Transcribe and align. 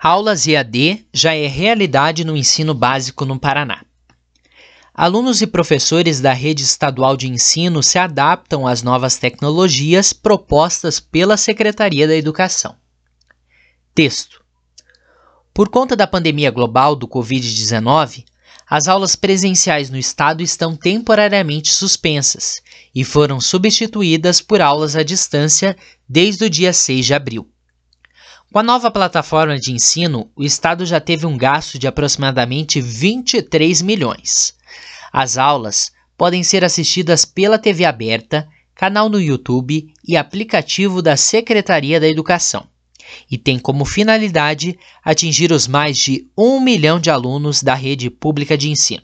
Aulas 0.00 0.46
EAD 0.46 1.06
já 1.12 1.34
é 1.34 1.48
realidade 1.48 2.24
no 2.24 2.36
ensino 2.36 2.72
básico 2.72 3.24
no 3.24 3.36
Paraná. 3.36 3.82
Alunos 4.94 5.42
e 5.42 5.46
professores 5.46 6.20
da 6.20 6.32
rede 6.32 6.62
estadual 6.62 7.16
de 7.16 7.28
ensino 7.28 7.82
se 7.82 7.98
adaptam 7.98 8.64
às 8.64 8.80
novas 8.80 9.16
tecnologias 9.16 10.12
propostas 10.12 11.00
pela 11.00 11.36
Secretaria 11.36 12.06
da 12.06 12.14
Educação. 12.14 12.76
Texto: 13.92 14.40
Por 15.52 15.68
conta 15.68 15.96
da 15.96 16.06
pandemia 16.06 16.52
global 16.52 16.94
do 16.94 17.08
Covid-19, 17.08 18.24
as 18.70 18.86
aulas 18.86 19.16
presenciais 19.16 19.90
no 19.90 19.98
estado 19.98 20.44
estão 20.44 20.76
temporariamente 20.76 21.72
suspensas 21.72 22.62
e 22.94 23.02
foram 23.02 23.40
substituídas 23.40 24.40
por 24.40 24.60
aulas 24.60 24.94
à 24.94 25.02
distância 25.02 25.76
desde 26.08 26.44
o 26.44 26.50
dia 26.50 26.72
6 26.72 27.04
de 27.06 27.14
abril. 27.14 27.50
Com 28.50 28.60
a 28.60 28.62
nova 28.62 28.90
plataforma 28.90 29.58
de 29.58 29.72
ensino, 29.72 30.30
o 30.34 30.42
Estado 30.42 30.86
já 30.86 30.98
teve 30.98 31.26
um 31.26 31.36
gasto 31.36 31.78
de 31.78 31.86
aproximadamente 31.86 32.80
23 32.80 33.82
milhões. 33.82 34.54
As 35.12 35.36
aulas 35.36 35.92
podem 36.16 36.42
ser 36.42 36.64
assistidas 36.64 37.26
pela 37.26 37.58
TV 37.58 37.84
aberta, 37.84 38.48
canal 38.74 39.10
no 39.10 39.20
YouTube 39.20 39.92
e 40.02 40.16
aplicativo 40.16 41.02
da 41.02 41.14
Secretaria 41.14 42.00
da 42.00 42.08
Educação, 42.08 42.66
e 43.30 43.36
tem 43.36 43.58
como 43.58 43.84
finalidade 43.84 44.78
atingir 45.04 45.52
os 45.52 45.68
mais 45.68 45.98
de 45.98 46.26
um 46.36 46.58
milhão 46.58 46.98
de 46.98 47.10
alunos 47.10 47.62
da 47.62 47.74
rede 47.74 48.08
pública 48.08 48.56
de 48.56 48.70
ensino. 48.70 49.02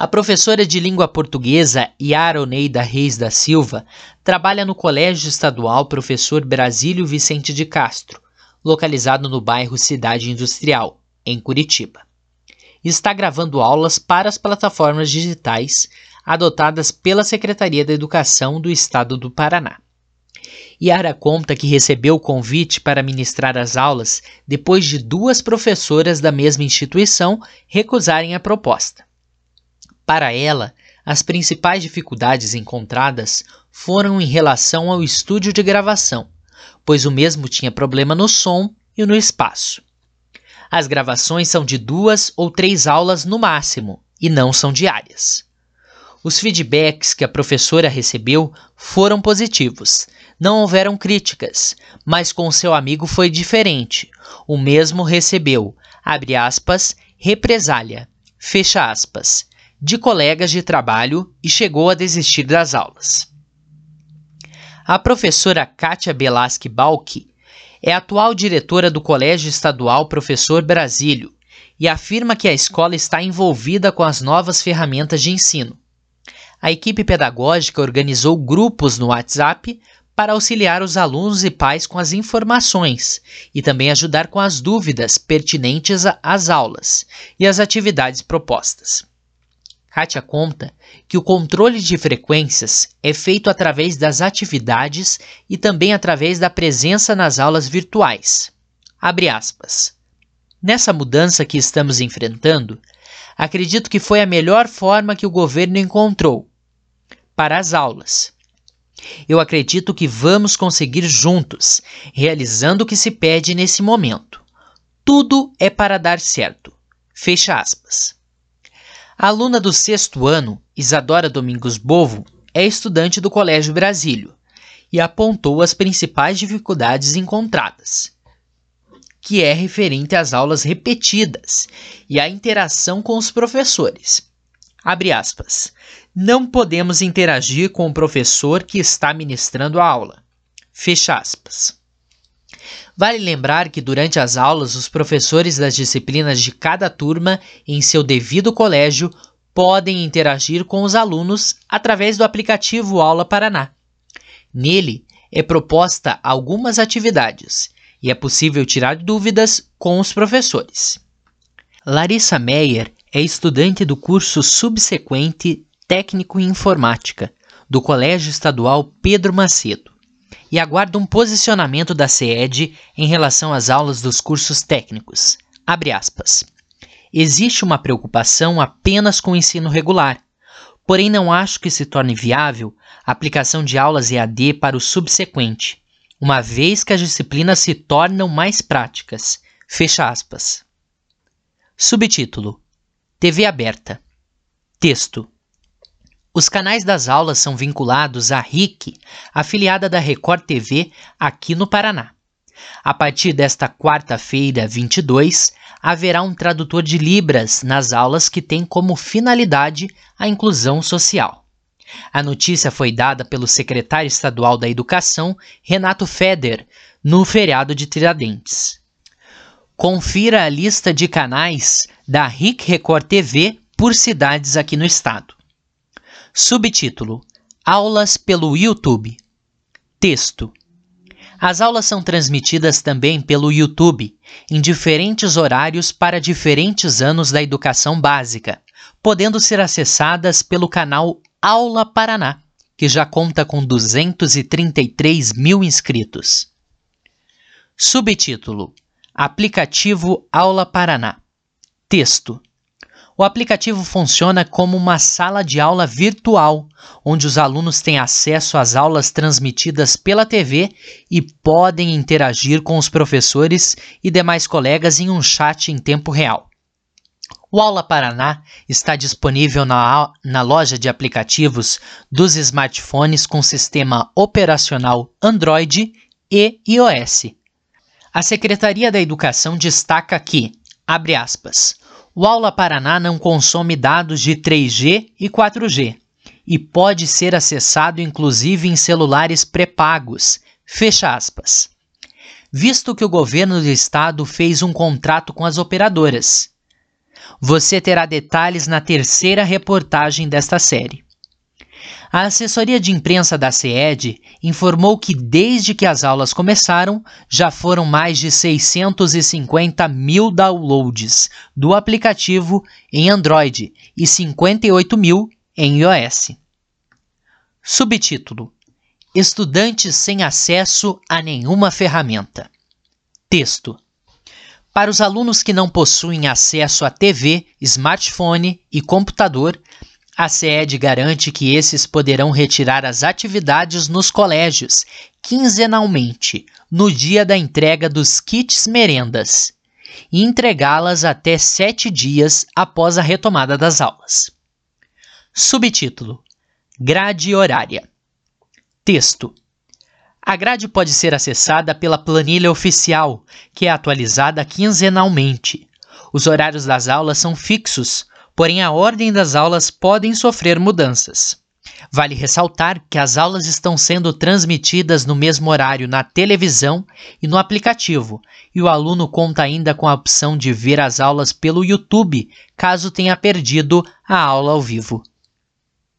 A 0.00 0.08
professora 0.08 0.66
de 0.66 0.80
língua 0.80 1.06
portuguesa 1.06 1.90
Yara 2.00 2.40
Oneida 2.40 2.80
Reis 2.80 3.18
da 3.18 3.30
Silva 3.30 3.84
trabalha 4.24 4.64
no 4.64 4.74
Colégio 4.74 5.28
Estadual 5.28 5.84
Professor 5.90 6.42
Brasílio 6.42 7.04
Vicente 7.06 7.52
de 7.52 7.66
Castro, 7.66 8.18
localizado 8.64 9.28
no 9.28 9.42
bairro 9.42 9.76
Cidade 9.76 10.30
Industrial, 10.30 10.98
em 11.26 11.38
Curitiba. 11.38 12.00
Está 12.82 13.12
gravando 13.12 13.60
aulas 13.60 13.98
para 13.98 14.26
as 14.26 14.38
plataformas 14.38 15.10
digitais 15.10 15.86
adotadas 16.24 16.90
pela 16.90 17.22
Secretaria 17.22 17.84
da 17.84 17.92
Educação 17.92 18.58
do 18.58 18.70
Estado 18.70 19.18
do 19.18 19.30
Paraná. 19.30 19.80
Yara 20.82 21.12
conta 21.12 21.54
que 21.54 21.66
recebeu 21.66 22.14
o 22.14 22.20
convite 22.20 22.80
para 22.80 23.02
ministrar 23.02 23.58
as 23.58 23.76
aulas 23.76 24.22
depois 24.48 24.86
de 24.86 24.96
duas 24.96 25.42
professoras 25.42 26.22
da 26.22 26.32
mesma 26.32 26.64
instituição 26.64 27.38
recusarem 27.68 28.34
a 28.34 28.40
proposta. 28.40 29.09
Para 30.04 30.32
ela, 30.32 30.74
as 31.04 31.22
principais 31.22 31.82
dificuldades 31.82 32.54
encontradas 32.54 33.44
foram 33.70 34.20
em 34.20 34.26
relação 34.26 34.90
ao 34.90 35.02
estúdio 35.02 35.52
de 35.52 35.62
gravação, 35.62 36.28
pois 36.84 37.06
o 37.06 37.10
mesmo 37.10 37.48
tinha 37.48 37.70
problema 37.70 38.14
no 38.14 38.28
som 38.28 38.74
e 38.96 39.06
no 39.06 39.14
espaço. 39.14 39.82
As 40.70 40.86
gravações 40.86 41.48
são 41.48 41.64
de 41.64 41.78
duas 41.78 42.32
ou 42.36 42.50
três 42.50 42.86
aulas 42.86 43.24
no 43.24 43.38
máximo 43.38 44.02
e 44.20 44.28
não 44.28 44.52
são 44.52 44.72
diárias. 44.72 45.44
Os 46.22 46.38
feedbacks 46.38 47.14
que 47.14 47.24
a 47.24 47.28
professora 47.28 47.88
recebeu 47.88 48.52
foram 48.76 49.22
positivos. 49.22 50.06
Não 50.38 50.58
houveram 50.60 50.96
críticas, 50.96 51.74
mas 52.04 52.30
com 52.30 52.50
seu 52.52 52.74
amigo 52.74 53.06
foi 53.06 53.30
diferente. 53.30 54.10
O 54.46 54.58
mesmo 54.58 55.02
recebeu, 55.02 55.74
abre 56.04 56.36
aspas, 56.36 56.94
represália, 57.16 58.06
fecha 58.38 58.90
aspas, 58.90 59.46
de 59.82 59.96
colegas 59.96 60.50
de 60.50 60.62
trabalho 60.62 61.32
e 61.42 61.48
chegou 61.48 61.88
a 61.88 61.94
desistir 61.94 62.42
das 62.42 62.74
aulas. 62.74 63.28
A 64.86 64.98
professora 64.98 65.64
Kátia 65.64 66.12
Belasque 66.12 66.68
Balki 66.68 67.28
é 67.82 67.92
atual 67.92 68.34
diretora 68.34 68.90
do 68.90 69.00
Colégio 69.00 69.48
Estadual 69.48 70.06
Professor 70.06 70.62
Brasílio 70.62 71.32
e 71.78 71.88
afirma 71.88 72.36
que 72.36 72.46
a 72.46 72.52
escola 72.52 72.94
está 72.94 73.22
envolvida 73.22 73.90
com 73.90 74.02
as 74.02 74.20
novas 74.20 74.60
ferramentas 74.60 75.22
de 75.22 75.30
ensino. 75.30 75.78
A 76.60 76.70
equipe 76.70 77.02
pedagógica 77.02 77.80
organizou 77.80 78.36
grupos 78.36 78.98
no 78.98 79.06
WhatsApp 79.06 79.80
para 80.14 80.34
auxiliar 80.34 80.82
os 80.82 80.98
alunos 80.98 81.42
e 81.42 81.50
pais 81.50 81.86
com 81.86 81.98
as 81.98 82.12
informações 82.12 83.22
e 83.54 83.62
também 83.62 83.90
ajudar 83.90 84.26
com 84.26 84.38
as 84.38 84.60
dúvidas 84.60 85.16
pertinentes 85.16 86.04
às 86.22 86.50
aulas 86.50 87.06
e 87.38 87.46
às 87.46 87.58
atividades 87.58 88.20
propostas. 88.20 89.09
Kátia 89.90 90.22
conta 90.22 90.72
que 91.08 91.18
o 91.18 91.22
controle 91.22 91.80
de 91.80 91.98
frequências 91.98 92.90
é 93.02 93.12
feito 93.12 93.50
através 93.50 93.96
das 93.96 94.20
atividades 94.20 95.18
e 95.48 95.58
também 95.58 95.92
através 95.92 96.38
da 96.38 96.48
presença 96.48 97.16
nas 97.16 97.40
aulas 97.40 97.68
virtuais. 97.68 98.52
Nessa 100.62 100.92
mudança 100.92 101.44
que 101.44 101.58
estamos 101.58 102.00
enfrentando, 102.00 102.78
acredito 103.36 103.90
que 103.90 103.98
foi 103.98 104.20
a 104.20 104.26
melhor 104.26 104.68
forma 104.68 105.16
que 105.16 105.26
o 105.26 105.30
governo 105.30 105.76
encontrou 105.76 106.48
para 107.34 107.58
as 107.58 107.74
aulas. 107.74 108.32
Eu 109.28 109.40
acredito 109.40 109.92
que 109.92 110.06
vamos 110.06 110.54
conseguir 110.54 111.02
juntos, 111.02 111.80
realizando 112.14 112.82
o 112.82 112.86
que 112.86 112.94
se 112.94 113.10
pede 113.10 113.56
nesse 113.56 113.82
momento. 113.82 114.40
Tudo 115.04 115.52
é 115.58 115.68
para 115.68 115.98
dar 115.98 116.20
certo. 116.20 116.72
Fecha 117.12 117.58
aspas. 117.58 118.19
A 119.22 119.26
aluna 119.26 119.60
do 119.60 119.70
sexto 119.70 120.26
ano, 120.26 120.62
Isadora 120.74 121.28
Domingos 121.28 121.76
Bovo, 121.76 122.24
é 122.54 122.64
estudante 122.64 123.20
do 123.20 123.30
Colégio 123.30 123.74
Brasílio 123.74 124.34
e 124.90 124.98
apontou 124.98 125.60
as 125.60 125.74
principais 125.74 126.38
dificuldades 126.38 127.16
encontradas, 127.16 128.16
que 129.20 129.42
é 129.42 129.52
referente 129.52 130.16
às 130.16 130.32
aulas 130.32 130.62
repetidas 130.62 131.68
e 132.08 132.18
à 132.18 132.30
interação 132.30 133.02
com 133.02 133.18
os 133.18 133.30
professores. 133.30 134.22
Abre 134.82 135.12
aspas. 135.12 135.70
Não 136.16 136.46
podemos 136.46 137.02
interagir 137.02 137.72
com 137.72 137.86
o 137.88 137.92
professor 137.92 138.62
que 138.62 138.78
está 138.78 139.12
ministrando 139.12 139.78
a 139.78 139.84
aula. 139.84 140.24
Fecha 140.72 141.18
aspas. 141.18 141.78
Vale 142.96 143.18
lembrar 143.18 143.68
que 143.68 143.80
durante 143.80 144.18
as 144.18 144.36
aulas, 144.36 144.74
os 144.74 144.88
professores 144.88 145.56
das 145.56 145.74
disciplinas 145.74 146.40
de 146.40 146.52
cada 146.52 146.90
turma, 146.90 147.40
em 147.66 147.80
seu 147.80 148.02
devido 148.02 148.52
colégio, 148.52 149.10
podem 149.54 150.04
interagir 150.04 150.64
com 150.64 150.82
os 150.82 150.94
alunos 150.94 151.56
através 151.68 152.16
do 152.16 152.24
aplicativo 152.24 153.00
Aula 153.00 153.24
Paraná. 153.24 153.70
Nele 154.52 155.04
é 155.32 155.42
proposta 155.42 156.18
algumas 156.22 156.78
atividades 156.78 157.70
e 158.02 158.10
é 158.10 158.14
possível 158.14 158.64
tirar 158.64 158.96
dúvidas 158.96 159.70
com 159.78 160.00
os 160.00 160.12
professores. 160.12 160.98
Larissa 161.86 162.38
Meyer 162.38 162.92
é 163.12 163.20
estudante 163.20 163.84
do 163.84 163.96
curso 163.96 164.42
subsequente 164.42 165.64
Técnico 165.86 166.38
em 166.38 166.44
Informática 166.44 167.32
do 167.68 167.80
Colégio 167.80 168.30
Estadual 168.30 168.84
Pedro 169.02 169.32
Macedo 169.32 169.90
e 170.50 170.58
aguarda 170.58 170.98
um 170.98 171.06
posicionamento 171.06 171.94
da 171.94 172.08
CED 172.08 172.76
em 172.96 173.06
relação 173.06 173.52
às 173.52 173.70
aulas 173.70 174.02
dos 174.02 174.20
cursos 174.20 174.62
técnicos. 174.62 175.38
Existe 177.12 177.64
uma 177.64 177.78
preocupação 177.78 178.60
apenas 178.60 179.20
com 179.20 179.32
o 179.32 179.36
ensino 179.36 179.68
regular, 179.68 180.22
porém 180.86 181.08
não 181.08 181.32
acho 181.32 181.60
que 181.60 181.70
se 181.70 181.86
torne 181.86 182.14
viável 182.14 182.74
a 183.06 183.12
aplicação 183.12 183.64
de 183.64 183.78
aulas 183.78 184.10
EAD 184.10 184.54
para 184.54 184.76
o 184.76 184.80
subsequente, 184.80 185.82
uma 186.20 186.40
vez 186.40 186.84
que 186.84 186.92
as 186.92 187.00
disciplinas 187.00 187.58
se 187.60 187.74
tornam 187.74 188.28
mais 188.28 188.60
práticas. 188.60 189.40
Fecha 189.68 190.08
aspas. 190.08 190.64
Subtítulo: 191.76 192.60
TV 193.18 193.46
aberta. 193.46 194.00
Texto: 194.78 195.30
os 196.32 196.48
canais 196.48 196.84
das 196.84 197.08
aulas 197.08 197.38
são 197.38 197.56
vinculados 197.56 198.30
à 198.30 198.40
RIC, 198.40 198.94
afiliada 199.34 199.88
da 199.88 199.98
Record 199.98 200.42
TV 200.44 200.92
aqui 201.18 201.56
no 201.56 201.66
Paraná. 201.66 202.12
A 202.84 202.94
partir 202.94 203.32
desta 203.32 203.68
quarta-feira, 203.68 204.68
22, 204.68 205.52
haverá 205.82 206.22
um 206.22 206.34
tradutor 206.34 206.82
de 206.82 206.98
Libras 206.98 207.62
nas 207.64 207.92
aulas 207.92 208.28
que 208.28 208.40
tem 208.40 208.64
como 208.64 208.94
finalidade 208.94 209.88
a 210.16 210.28
inclusão 210.28 210.80
social. 210.80 211.44
A 212.12 212.22
notícia 212.22 212.70
foi 212.70 212.92
dada 212.92 213.24
pelo 213.24 213.48
secretário 213.48 214.06
estadual 214.06 214.56
da 214.56 214.68
Educação, 214.68 215.36
Renato 215.62 216.06
Feder, 216.06 216.64
no 217.02 217.24
feriado 217.24 217.74
de 217.74 217.86
Tiradentes. 217.86 218.78
Confira 219.76 220.44
a 220.44 220.48
lista 220.48 220.94
de 220.94 221.08
canais 221.08 221.88
da 222.06 222.28
RIC 222.28 222.62
Record 222.68 223.06
TV 223.06 223.58
por 223.76 223.94
cidades 223.94 224.56
aqui 224.56 224.76
no 224.76 224.84
estado. 224.84 225.39
Subtítulo: 226.32 227.20
Aulas 227.64 228.16
pelo 228.16 228.56
YouTube. 228.56 229.16
Texto: 229.98 230.52
As 231.38 231.60
aulas 231.60 231.86
são 231.86 232.02
transmitidas 232.02 232.80
também 232.80 233.20
pelo 233.20 233.50
YouTube, 233.50 234.16
em 234.48 234.60
diferentes 234.60 235.36
horários 235.36 235.90
para 235.90 236.20
diferentes 236.20 237.02
anos 237.02 237.32
da 237.32 237.42
educação 237.42 238.00
básica, 238.00 238.62
podendo 239.02 239.40
ser 239.40 239.60
acessadas 239.60 240.40
pelo 240.40 240.68
canal 240.68 241.20
Aula 241.42 241.84
Paraná, 241.84 242.40
que 242.76 242.88
já 242.88 243.04
conta 243.04 243.44
com 243.44 243.64
233 243.64 245.32
mil 245.32 245.64
inscritos. 245.64 246.48
Subtítulo: 247.76 248.72
Aplicativo 249.12 250.28
Aula 250.30 250.64
Paraná. 250.64 251.20
Texto. 251.88 252.40
O 253.20 253.22
aplicativo 253.22 253.84
funciona 253.84 254.46
como 254.46 254.78
uma 254.78 254.98
sala 254.98 255.44
de 255.44 255.60
aula 255.60 255.86
virtual, 255.86 256.66
onde 257.04 257.26
os 257.26 257.36
alunos 257.36 257.82
têm 257.82 257.98
acesso 257.98 258.56
às 258.56 258.74
aulas 258.74 259.10
transmitidas 259.10 259.94
pela 259.94 260.24
TV 260.24 260.74
e 261.10 261.20
podem 261.20 261.94
interagir 261.94 262.62
com 262.62 262.78
os 262.78 262.88
professores 262.88 263.76
e 264.02 264.10
demais 264.10 264.46
colegas 264.46 265.00
em 265.00 265.10
um 265.10 265.20
chat 265.20 265.70
em 265.70 265.76
tempo 265.76 266.10
real. 266.10 266.48
O 267.52 267.60
Aula 267.60 267.82
Paraná 267.82 268.42
está 268.66 268.96
disponível 268.96 269.66
na, 269.66 270.10
na 270.24 270.40
loja 270.40 270.78
de 270.78 270.88
aplicativos 270.88 271.78
dos 272.10 272.36
smartphones 272.36 273.26
com 273.26 273.42
sistema 273.42 274.10
operacional 274.16 275.12
Android 275.22 275.92
e 276.32 276.58
iOS. 276.66 277.34
A 278.14 278.22
Secretaria 278.22 278.90
da 278.90 278.98
Educação 278.98 279.58
destaca 279.58 280.18
que, 280.18 280.52
abre 280.86 281.14
aspas, 281.14 281.78
o 282.14 282.26
Aula 282.26 282.50
Paraná 282.50 282.98
não 282.98 283.18
consome 283.18 283.76
dados 283.76 284.20
de 284.20 284.34
3G 284.34 285.10
e 285.18 285.30
4G 285.30 285.96
e 286.46 286.58
pode 286.58 287.06
ser 287.06 287.34
acessado 287.34 288.00
inclusive 288.00 288.68
em 288.68 288.74
celulares 288.74 289.44
pré-pagos. 289.44 290.40
Fecha 290.66 291.14
aspas. 291.14 291.70
Visto 292.52 292.94
que 292.94 293.04
o 293.04 293.08
governo 293.08 293.60
do 293.60 293.68
estado 293.68 294.24
fez 294.24 294.60
um 294.62 294.72
contrato 294.72 295.32
com 295.32 295.44
as 295.44 295.58
operadoras. 295.58 296.50
Você 297.40 297.80
terá 297.80 298.06
detalhes 298.06 298.66
na 298.66 298.80
terceira 298.80 299.44
reportagem 299.44 300.28
desta 300.28 300.58
série. 300.58 301.04
A 302.12 302.22
assessoria 302.22 302.80
de 302.80 302.90
imprensa 302.90 303.38
da 303.38 303.52
CED 303.52 304.20
informou 304.42 304.98
que 304.98 305.14
desde 305.14 305.74
que 305.74 305.86
as 305.86 306.02
aulas 306.02 306.32
começaram, 306.32 307.04
já 307.28 307.50
foram 307.50 307.84
mais 307.84 308.18
de 308.18 308.30
650 308.30 309.86
mil 309.88 310.30
downloads 310.30 311.30
do 311.56 311.74
aplicativo 311.74 312.64
em 312.92 313.08
Android 313.08 313.72
e 313.96 314.06
58 314.06 314.96
mil 314.96 315.28
em 315.56 315.80
iOS. 315.80 316.32
Subtítulo: 317.62 318.52
Estudantes 319.14 319.94
sem 319.94 320.22
acesso 320.22 321.00
a 321.08 321.20
nenhuma 321.20 321.70
ferramenta. 321.70 322.50
Texto: 323.28 323.78
Para 324.72 324.90
os 324.90 325.00
alunos 325.00 325.42
que 325.42 325.52
não 325.52 325.68
possuem 325.68 326.26
acesso 326.26 326.84
a 326.84 326.90
TV, 326.90 327.46
smartphone 327.60 328.60
e 328.72 328.80
computador, 328.80 329.60
a 330.16 330.28
SED 330.28 330.76
garante 330.78 331.32
que 331.32 331.54
esses 331.54 331.86
poderão 331.86 332.30
retirar 332.30 332.84
as 332.84 333.02
atividades 333.02 333.88
nos 333.88 334.10
colégios 334.10 334.84
quinzenalmente, 335.22 336.46
no 336.70 336.90
dia 336.90 337.24
da 337.24 337.36
entrega 337.36 337.88
dos 337.88 338.20
kits 338.20 338.66
merendas, 338.66 339.52
e 340.10 340.22
entregá-las 340.22 341.04
até 341.04 341.36
sete 341.36 341.90
dias 341.90 342.46
após 342.54 342.98
a 342.98 343.02
retomada 343.02 343.56
das 343.56 343.80
aulas. 343.80 344.30
Subtítulo: 345.32 346.22
Grade 346.78 347.34
horária. 347.34 347.88
Texto: 348.84 349.34
A 350.22 350.36
grade 350.36 350.68
pode 350.68 350.92
ser 350.92 351.14
acessada 351.14 351.74
pela 351.74 351.98
planilha 351.98 352.50
oficial, 352.50 353.24
que 353.54 353.66
é 353.66 353.70
atualizada 353.70 354.44
quinzenalmente. 354.44 355.68
Os 356.12 356.26
horários 356.26 356.64
das 356.64 356.88
aulas 356.88 357.18
são 357.18 357.36
fixos, 357.36 358.06
porém 358.40 358.62
a 358.62 358.70
ordem 358.70 359.12
das 359.12 359.34
aulas 359.34 359.70
podem 359.70 360.14
sofrer 360.14 360.58
mudanças. 360.58 361.36
Vale 361.92 362.14
ressaltar 362.14 362.82
que 362.88 362.96
as 362.96 363.18
aulas 363.18 363.44
estão 363.44 363.76
sendo 363.76 364.14
transmitidas 364.14 365.04
no 365.04 365.14
mesmo 365.14 365.50
horário 365.50 365.86
na 365.86 366.02
televisão 366.02 366.82
e 367.22 367.28
no 367.28 367.36
aplicativo, 367.36 368.18
e 368.54 368.62
o 368.62 368.66
aluno 368.66 369.06
conta 369.06 369.42
ainda 369.42 369.74
com 369.74 369.86
a 369.86 369.92
opção 369.92 370.38
de 370.38 370.54
ver 370.54 370.80
as 370.80 371.00
aulas 371.00 371.34
pelo 371.34 371.62
YouTube, 371.62 372.30
caso 372.56 372.90
tenha 372.90 373.14
perdido 373.14 373.84
a 374.08 374.18
aula 374.18 374.52
ao 374.52 374.62
vivo. 374.62 375.02